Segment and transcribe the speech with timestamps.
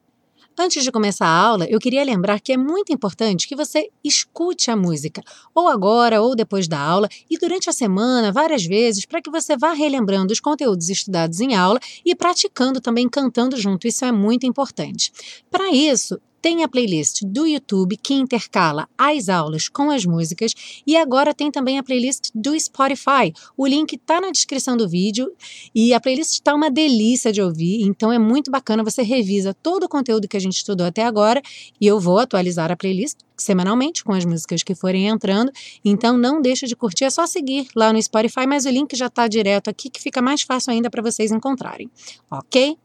[0.57, 4.71] Antes de começar a aula, eu queria lembrar que é muito importante que você escute
[4.71, 5.21] a música,
[5.53, 9.57] ou agora ou depois da aula, e durante a semana, várias vezes, para que você
[9.57, 13.89] vá relembrando os conteúdos estudados em aula e praticando também cantando junto.
[13.89, 15.13] Isso é muito importante.
[15.51, 20.53] Para isso, tem a playlist do YouTube que intercala as aulas com as músicas
[20.87, 23.33] e agora tem também a playlist do Spotify.
[23.57, 25.33] O link está na descrição do vídeo
[25.75, 28.85] e a playlist está uma delícia de ouvir, então é muito bacana.
[28.85, 31.41] Você revisa todo o conteúdo que a gente estudou até agora
[31.81, 35.51] e eu vou atualizar a playlist semanalmente com as músicas que forem entrando.
[35.83, 39.07] Então não deixa de curtir, é só seguir lá no Spotify, mas o link já
[39.07, 41.91] está direto aqui que fica mais fácil ainda para vocês encontrarem,
[42.31, 42.77] ok?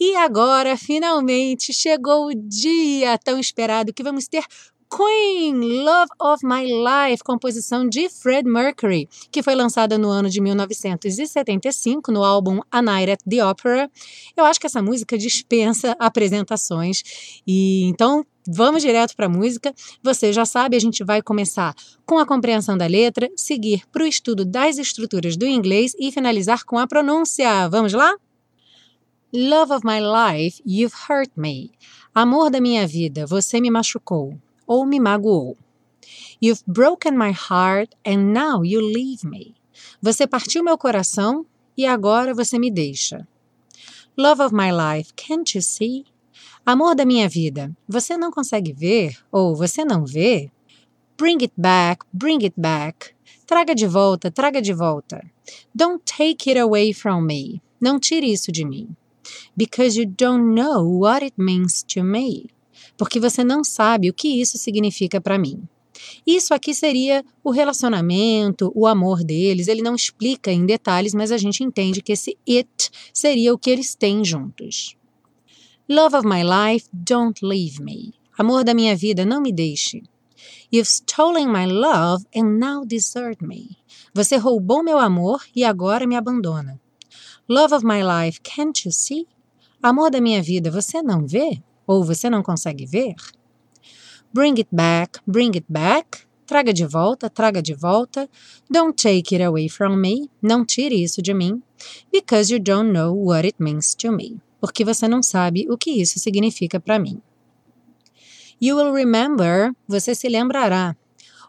[0.00, 4.42] E agora, finalmente, chegou o dia tão esperado que vamos ter
[4.90, 10.40] Queen, Love of My Life, composição de Fred Mercury, que foi lançada no ano de
[10.40, 13.90] 1975 no álbum A Night at the Opera.
[14.34, 17.02] Eu acho que essa música dispensa apresentações
[17.46, 19.72] e então Vamos direto para a música.
[20.02, 21.74] Você já sabe, a gente vai começar
[22.06, 26.64] com a compreensão da letra, seguir para o estudo das estruturas do inglês e finalizar
[26.64, 27.68] com a pronúncia.
[27.68, 28.16] Vamos lá?
[29.32, 31.70] Love of my life, you've hurt me.
[32.12, 34.36] Amor da minha vida, você me machucou
[34.66, 35.56] ou me magoou.
[36.42, 39.54] You've broken my heart and now you leave me.
[40.02, 43.24] Você partiu meu coração e agora você me deixa.
[44.18, 46.04] Love of my life, can't you see?
[46.66, 50.50] Amor da minha vida, você não consegue ver ou você não vê?
[51.16, 53.14] Bring it back, bring it back.
[53.46, 55.24] Traga de volta, traga de volta.
[55.72, 57.62] Don't take it away from me.
[57.80, 58.96] Não tire isso de mim
[59.56, 62.46] because you don't know what it means to me.
[62.96, 65.62] Porque você não sabe o que isso significa para mim.
[66.26, 69.68] Isso aqui seria o relacionamento, o amor deles.
[69.68, 73.70] Ele não explica em detalhes, mas a gente entende que esse it seria o que
[73.70, 74.96] eles têm juntos.
[75.88, 78.14] Love of my life, don't leave me.
[78.38, 80.02] Amor da minha vida, não me deixe.
[80.72, 83.76] You've stolen my love and now desert me.
[84.14, 86.80] Você roubou meu amor e agora me abandona.
[87.50, 89.26] Love of my life, can't you see?
[89.82, 91.60] Amor da minha vida, você não vê?
[91.84, 93.16] Ou você não consegue ver?
[94.32, 96.20] Bring it back, bring it back.
[96.46, 98.30] Traga de volta, traga de volta.
[98.70, 100.30] Don't take it away from me.
[100.40, 101.60] Não tire isso de mim.
[102.12, 104.40] Because you don't know what it means to me.
[104.60, 107.20] Porque você não sabe o que isso significa para mim.
[108.62, 110.96] You will remember, você se lembrará.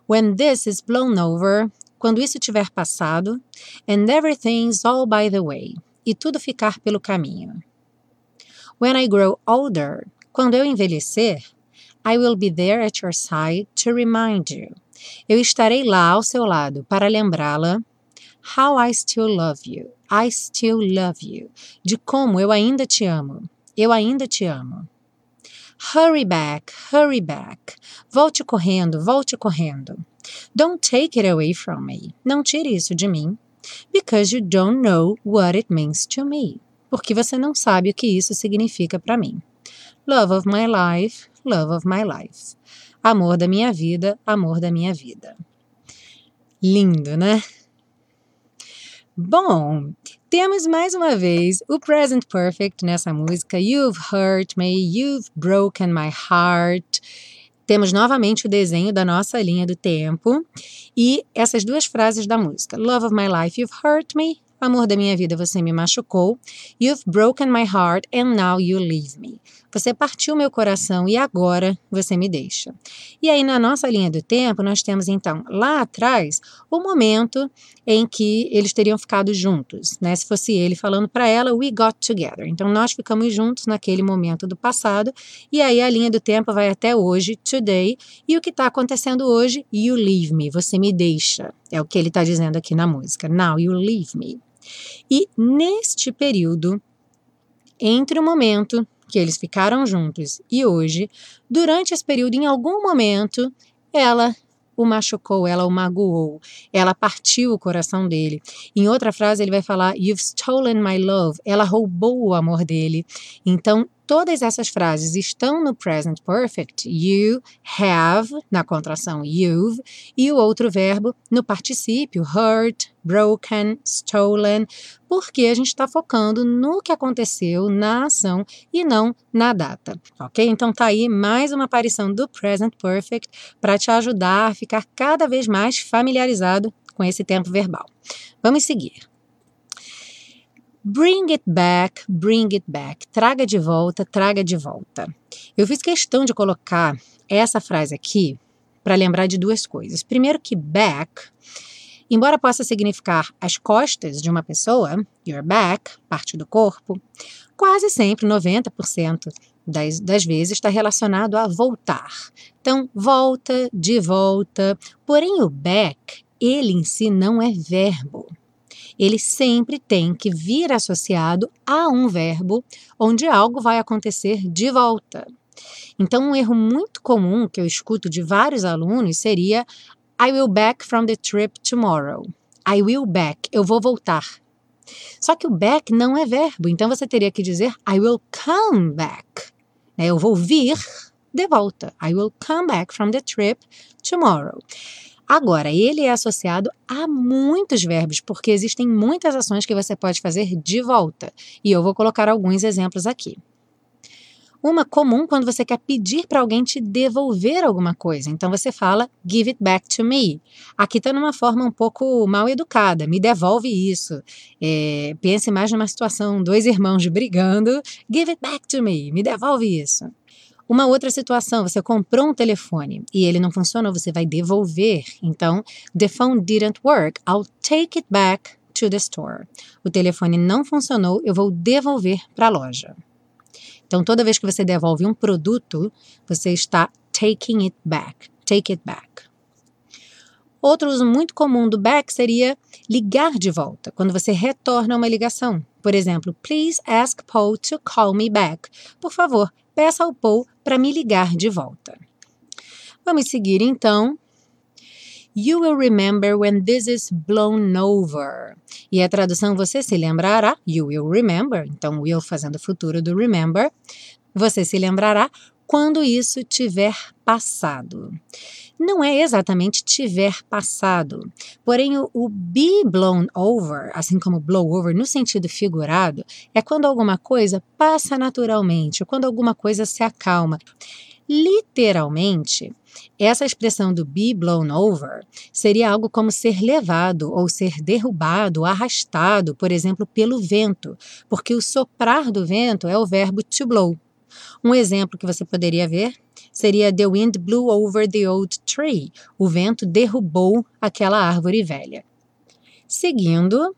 [0.10, 1.70] When this is blown over,
[2.00, 3.40] quando isso tiver passado,
[3.88, 5.76] and everything's all by the way
[6.06, 7.62] e tudo ficar pelo caminho.
[8.80, 11.44] When I grow older, quando eu envelhecer,
[12.04, 14.76] I will be there at your side to remind you.
[15.28, 17.80] Eu estarei lá ao seu lado para lembrá-la.
[18.58, 19.92] How I still love you.
[20.10, 21.52] I still love you.
[21.84, 23.48] De como eu ainda te amo.
[23.78, 24.88] Eu ainda te amo.
[25.94, 27.76] Hurry back, hurry back.
[28.10, 30.06] Volte correndo, volte correndo.
[30.56, 32.14] Don't take it away from me.
[32.24, 33.38] Não tire isso de mim.
[33.94, 36.60] Because you don't know what it means to me.
[36.90, 39.42] Porque você não sabe o que isso significa para mim.
[40.08, 42.56] Love of my life, love of my life.
[43.04, 45.36] Amor da minha vida, amor da minha vida.
[46.62, 47.42] Lindo, né?
[49.16, 49.94] Bom,
[50.30, 53.60] temos mais uma vez o present perfect nessa música.
[53.60, 57.02] You've hurt me, you've broken my heart.
[57.66, 60.46] Temos novamente o desenho da nossa linha do tempo
[60.96, 62.78] e essas duas frases da música.
[62.78, 64.40] Love of my life, you've hurt me.
[64.60, 66.38] Amor da minha vida, você me machucou.
[66.80, 69.40] You've broken my heart and now you leave me.
[69.74, 72.74] Você partiu meu coração e agora você me deixa.
[73.22, 77.50] E aí, na nossa linha do tempo, nós temos então lá atrás o momento
[77.88, 80.16] em que eles teriam ficado juntos, né?
[80.16, 82.46] Se fosse ele falando para ela, we got together.
[82.46, 85.14] Então, nós ficamos juntos naquele momento do passado.
[85.52, 87.97] E aí, a linha do tempo vai até hoje, today.
[88.28, 89.66] E o que está acontecendo hoje?
[89.72, 90.50] You leave me.
[90.50, 91.53] Você me deixa.
[91.72, 93.29] É o que ele está dizendo aqui na música.
[93.29, 94.40] Now you leave me.
[95.09, 96.82] E neste período,
[97.79, 101.09] entre o momento que eles ficaram juntos e hoje,
[101.49, 103.53] durante esse período, em algum momento,
[103.93, 104.34] ela
[104.75, 106.41] o machucou, ela o magoou,
[106.72, 108.41] ela partiu o coração dele.
[108.75, 111.40] Em outra frase, ele vai falar: You've stolen my love.
[111.46, 113.05] Ela roubou o amor dele.
[113.46, 117.41] Então, todas essas frases estão no present perfect, you
[117.79, 119.81] have, na contração you've,
[120.17, 124.67] e o outro verbo no particípio, hurt, broken, stolen,
[125.08, 130.46] porque a gente está focando no que aconteceu na ação e não na data, ok?
[130.46, 133.29] Então tá aí mais uma aparição do present perfect
[133.61, 137.85] para te ajudar a ficar cada vez mais familiarizado com esse tempo verbal.
[138.43, 139.10] Vamos seguir.
[140.84, 143.06] Bring it back, bring it back.
[143.12, 145.08] Traga de volta, traga de volta.
[145.56, 146.98] Eu fiz questão de colocar
[147.30, 148.36] essa frase aqui
[148.84, 150.02] para lembrar de duas coisas.
[150.02, 151.12] Primeiro, que back,
[152.10, 157.00] embora possa significar as costas de uma pessoa, your back, parte do corpo,
[157.56, 159.32] quase sempre, 90%
[159.68, 162.12] das, das vezes, está relacionado a voltar.
[162.60, 164.76] Então, volta, de volta.
[165.06, 168.26] Porém, o back, ele em si não é verbo
[168.97, 172.64] ele sempre tem que vir associado a um verbo
[172.99, 175.28] onde algo vai acontecer de volta.
[175.99, 179.66] Então, um erro muito comum que eu escuto de vários alunos seria
[180.20, 182.26] I will back from the trip tomorrow.
[182.67, 184.26] I will back, eu vou voltar.
[185.20, 188.91] Só que o back não é verbo, então você teria que dizer I will come
[188.91, 189.52] back.
[189.97, 190.78] É, eu vou vir
[191.34, 191.94] de volta.
[192.03, 193.59] I will come back from the trip
[194.03, 194.59] tomorrow.
[195.32, 200.58] Agora, ele é associado a muitos verbos, porque existem muitas ações que você pode fazer
[200.62, 201.32] de volta.
[201.64, 203.38] E eu vou colocar alguns exemplos aqui.
[204.62, 208.30] Uma comum quando você quer pedir para alguém te devolver alguma coisa.
[208.30, 210.42] Então você fala give it back to me.
[210.78, 213.08] Aqui está numa forma um pouco mal educada.
[213.08, 214.22] Me devolve isso.
[214.62, 217.82] É, pense mais numa situação, dois irmãos brigando.
[218.12, 219.14] Give it back to me.
[219.14, 220.12] Me devolve isso.
[220.72, 225.03] Uma outra situação, você comprou um telefone e ele não funcionou, você vai devolver.
[225.22, 225.62] Então,
[225.94, 229.50] the phone didn't work, I'll take it back to the store.
[229.84, 232.96] O telefone não funcionou, eu vou devolver para a loja.
[233.85, 235.91] Então, toda vez que você devolve um produto,
[236.26, 238.29] você está taking it back.
[238.46, 239.23] Take it back.
[240.62, 242.58] Outro uso muito comum do back seria
[242.90, 245.66] ligar de volta, quando você retorna uma ligação.
[245.82, 248.70] Por exemplo, please ask Paul to call me back.
[249.02, 251.97] Por favor, peça ao Paul para me ligar de volta.
[253.06, 254.18] Vamos seguir então.
[255.35, 258.58] You will remember when this is blown over.
[258.91, 260.58] E a tradução você se lembrará.
[260.68, 261.65] You will remember.
[261.65, 263.72] Então, will fazendo o futuro do remember.
[264.36, 265.32] Você se lembrará
[265.72, 268.12] quando isso tiver passado.
[268.77, 271.32] Não é exatamente tiver passado,
[271.63, 276.84] porém o, o be blown over, assim como blow over no sentido figurado, é quando
[276.84, 280.60] alguma coisa passa naturalmente, quando alguma coisa se acalma.
[281.29, 282.75] Literalmente,
[283.18, 289.56] essa expressão do be blown over seria algo como ser levado ou ser derrubado, arrastado,
[289.56, 290.98] por exemplo, pelo vento,
[291.29, 293.98] porque o soprar do vento é o verbo to blow.
[294.63, 296.16] Um exemplo que você poderia ver
[296.51, 299.12] seria The wind blew over the old tree.
[299.38, 302.04] O vento derrubou aquela árvore velha.
[302.88, 303.75] Seguindo,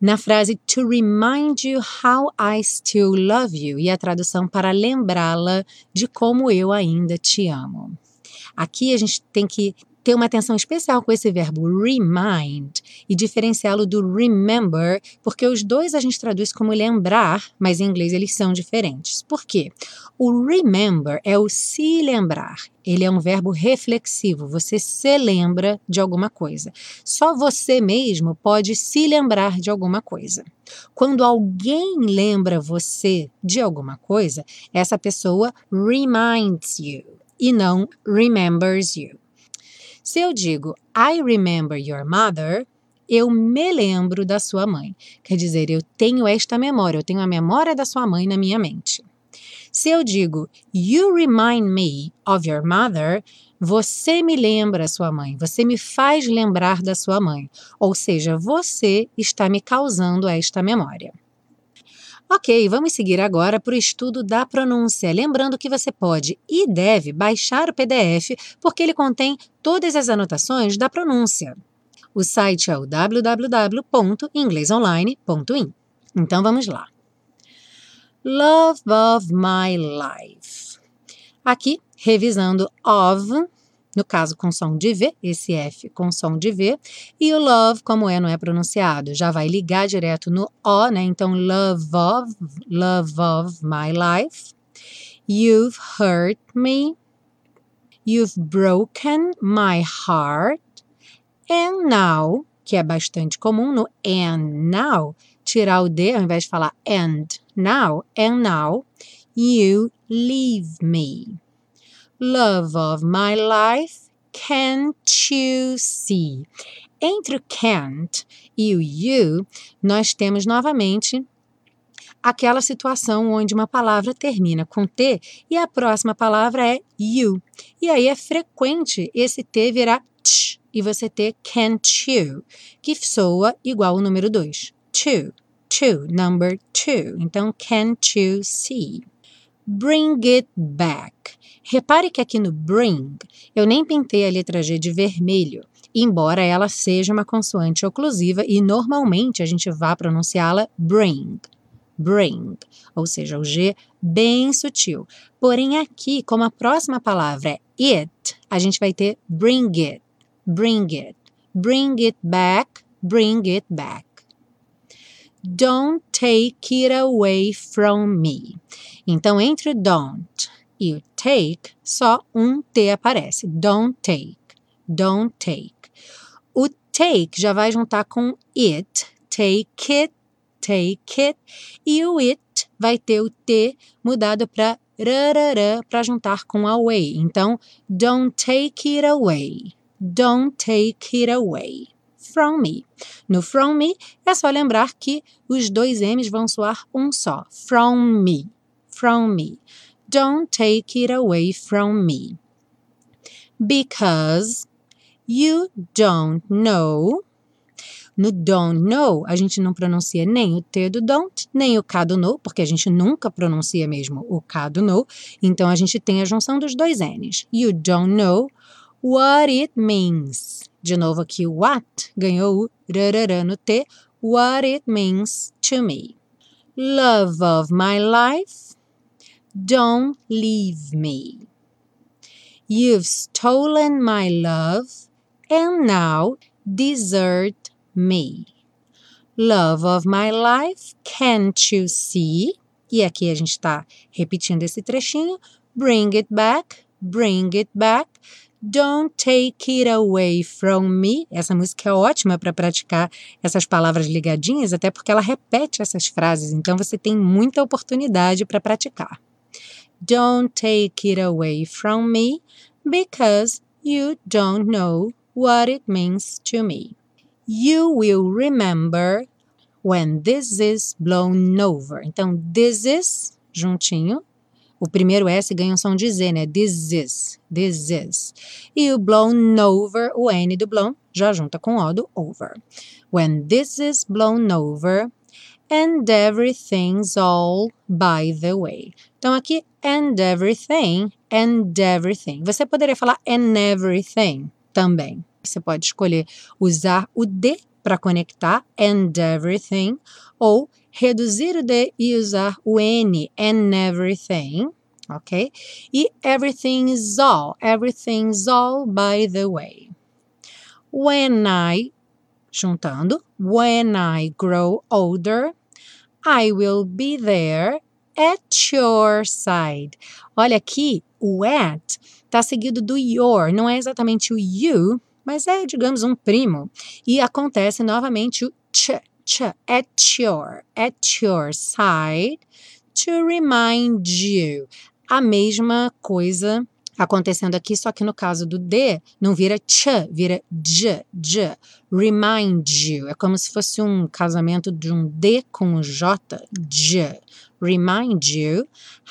[0.00, 5.64] na frase to remind you how I still love you e a tradução para lembrá-la
[5.92, 7.96] de como eu ainda te amo.
[8.56, 13.86] Aqui a gente tem que ter uma atenção especial com esse verbo remind e diferenciá-lo
[13.86, 18.52] do remember, porque os dois a gente traduz como lembrar, mas em inglês eles são
[18.52, 19.22] diferentes.
[19.22, 19.72] Por quê?
[20.18, 22.56] O remember é o se lembrar.
[22.84, 26.70] Ele é um verbo reflexivo, você se lembra de alguma coisa.
[27.02, 30.44] Só você mesmo pode se lembrar de alguma coisa.
[30.94, 37.04] Quando alguém lembra você de alguma coisa, essa pessoa reminds you
[37.40, 39.23] e não remembers you.
[40.04, 42.66] Se eu digo I remember your mother,
[43.08, 44.94] eu me lembro da sua mãe.
[45.22, 48.58] Quer dizer, eu tenho esta memória, eu tenho a memória da sua mãe na minha
[48.58, 49.02] mente.
[49.72, 53.24] Se eu digo You remind me of your mother,
[53.58, 57.50] você me lembra sua mãe, você me faz lembrar da sua mãe.
[57.80, 61.14] Ou seja, você está me causando esta memória.
[62.30, 65.12] Ok, vamos seguir agora para o estudo da pronúncia.
[65.12, 70.76] Lembrando que você pode e deve baixar o PDF, porque ele contém todas as anotações
[70.76, 71.56] da pronúncia.
[72.14, 75.72] O site é o www.inglesonline.in.
[76.16, 76.86] Então vamos lá.
[78.24, 80.78] Love of my life.
[81.44, 83.28] Aqui, revisando of,
[83.96, 86.78] no caso com som de V, esse F com som de V,
[87.20, 91.02] e o love, como é, não é pronunciado, já vai ligar direto no O, né?
[91.02, 92.36] Então, love of,
[92.70, 94.54] love of my life.
[95.28, 96.96] You've hurt me.
[98.06, 100.60] You've broken my heart.
[101.50, 106.48] And now, que é bastante comum no and now, tirar o D ao invés de
[106.48, 108.84] falar and now, and now,
[109.36, 111.38] you leave me?
[112.20, 114.96] Love of my life, can't
[115.30, 116.46] you see?
[117.00, 118.24] Entre o can't
[118.56, 119.46] e o you,
[119.82, 121.24] nós temos novamente
[122.22, 127.42] aquela situação onde uma palavra termina com T e a próxima palavra é you.
[127.82, 132.44] E aí é frequente esse T virar t e você ter can't you,
[132.82, 134.72] que soa igual ao número 2.
[134.90, 135.32] Two,
[135.68, 137.16] two, number two.
[137.20, 139.04] Então, can't you see?
[139.66, 141.14] Bring it back.
[141.62, 143.16] Repare que aqui no bring
[143.54, 148.60] eu nem pintei a letra G de vermelho, embora ela seja uma consoante oclusiva e
[148.60, 151.40] normalmente a gente vá pronunciá-la bring
[151.96, 152.56] bring,
[152.94, 155.06] ou seja, o G bem sutil.
[155.40, 160.02] Porém, aqui, como a próxima palavra é it, a gente vai ter bring it,
[160.46, 161.16] bring it,
[161.54, 164.04] bring it back, bring it back.
[165.46, 168.56] Don't take it away from me.
[169.06, 170.48] Então, entre o don't
[170.80, 173.46] e o take, só um T aparece.
[173.46, 174.38] Don't take,
[174.88, 175.74] don't take.
[176.54, 180.14] O take já vai juntar com it, take it,
[180.62, 181.38] take it,
[181.84, 182.40] e o it
[182.78, 187.16] vai ter o T mudado para rarará para juntar com away.
[187.18, 189.74] Então, don't take it away.
[190.00, 191.93] Don't take it away
[192.34, 192.84] from me.
[193.28, 193.94] No from me
[194.26, 197.46] é só lembrar que os dois M's vão soar um só.
[197.48, 198.50] From me.
[198.88, 199.60] From me.
[200.08, 202.36] Don't take it away from me.
[203.58, 204.66] Because
[205.26, 207.22] you don't know
[208.16, 212.04] no don't know, a gente não pronuncia nem o T do don't, nem o K
[212.04, 215.04] do know, porque a gente nunca pronuncia mesmo o K do know.
[215.42, 217.48] Então a gente tem a junção dos dois N's.
[217.52, 218.48] You don't know
[219.04, 220.64] what it means.
[220.82, 223.84] De novo aqui what ganhou o rarará no T.
[224.22, 226.16] What it means to me.
[226.74, 228.74] Love of my life,
[229.54, 231.46] don't leave me.
[232.66, 235.10] You've stolen my love
[235.50, 238.46] and now desert me.
[239.36, 242.54] Love of my life, can't you see?
[242.90, 245.38] E aqui a gente está repetindo esse trechinho.
[245.76, 248.08] Bring it back, bring it back.
[248.66, 251.26] Don't take it away from me.
[251.30, 253.10] Essa música é ótima para praticar
[253.42, 258.58] essas palavras ligadinhas, até porque ela repete essas frases, então você tem muita oportunidade para
[258.58, 259.20] praticar.
[260.00, 262.40] Don't take it away from me
[262.82, 266.96] because you don't know what it means to me.
[267.46, 269.26] You will remember
[269.82, 272.02] when this is blown over.
[272.02, 274.22] Então, this is, juntinho.
[274.84, 276.46] O primeiro S ganha um som de Z, né?
[276.46, 278.34] This is, this is.
[278.76, 282.52] E o blown over, o N do blown, já junta com o do over.
[283.10, 285.10] When this is blown over,
[285.70, 288.92] and everything's all by the way.
[289.16, 292.44] Então, aqui, and everything, and everything.
[292.44, 295.24] Você poderia falar and everything também.
[295.42, 296.26] Você pode escolher
[296.60, 299.98] usar o D para conectar and everything
[300.40, 304.70] ou reduzir o D e usar o N and everything,
[305.08, 305.52] ok?
[305.92, 309.90] E everything is all, everything's all by the way.
[310.90, 311.92] When I,
[312.50, 315.52] juntando, when I grow older,
[316.24, 317.80] I will be there
[318.16, 319.98] at your side.
[320.36, 325.66] Olha aqui, o at está seguido do your, não é exatamente o you, mas é,
[325.66, 326.70] digamos, um primo.
[327.06, 332.38] E acontece novamente o ch, ch, at your, at your side,
[332.94, 334.66] to remind you.
[335.08, 336.66] A mesma coisa
[336.96, 341.56] acontecendo aqui, só que no caso do D, não vira ch, vira j, j.
[341.92, 343.08] Remind you.
[343.08, 346.18] É como se fosse um casamento de um D com um J,
[346.68, 347.20] j.
[347.60, 348.66] Remind you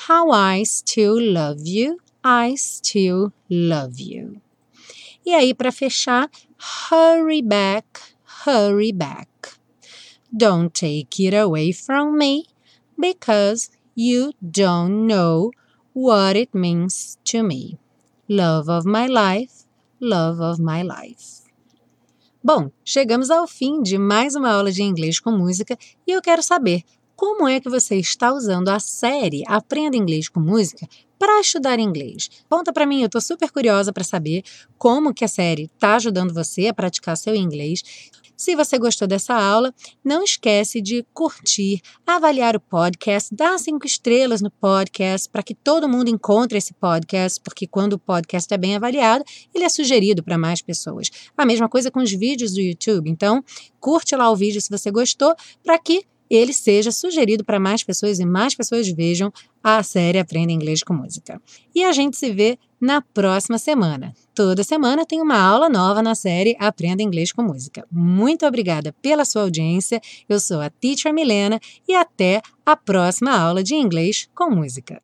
[0.08, 1.98] how I still love you.
[2.24, 4.43] I still love you.
[5.26, 6.30] E aí, para fechar,
[6.92, 7.86] hurry back,
[8.46, 9.30] hurry back.
[10.32, 12.46] Don't take it away from me
[12.98, 15.52] because you don't know
[15.94, 17.78] what it means to me.
[18.28, 19.66] Love of my life,
[20.02, 21.44] love of my life.
[22.44, 26.44] Bom, chegamos ao fim de mais uma aula de inglês com música e eu quero
[26.44, 26.84] saber
[27.16, 30.86] como é que você está usando a série Aprenda Inglês com Música
[31.24, 32.30] para estudar inglês.
[32.50, 34.44] Conta para mim, eu estou super curiosa para saber
[34.78, 37.82] como que a série está ajudando você a praticar seu inglês.
[38.36, 44.42] Se você gostou dessa aula, não esquece de curtir, avaliar o podcast, dar cinco estrelas
[44.42, 48.76] no podcast para que todo mundo encontre esse podcast, porque quando o podcast é bem
[48.76, 49.24] avaliado,
[49.56, 51.10] ele é sugerido para mais pessoas.
[51.38, 53.10] A mesma coisa com os vídeos do YouTube.
[53.10, 53.42] Então,
[53.80, 58.20] curte lá o vídeo se você gostou, para que ele seja sugerido para mais pessoas
[58.20, 59.32] e mais pessoas vejam
[59.64, 61.42] a série Aprenda Inglês com Música.
[61.74, 64.14] E a gente se vê na próxima semana.
[64.36, 67.88] Toda semana tem uma aula nova na série Aprenda Inglês com Música.
[67.90, 70.02] Muito obrigada pela sua audiência.
[70.28, 75.02] Eu sou a Teacher Milena e até a próxima aula de inglês com música.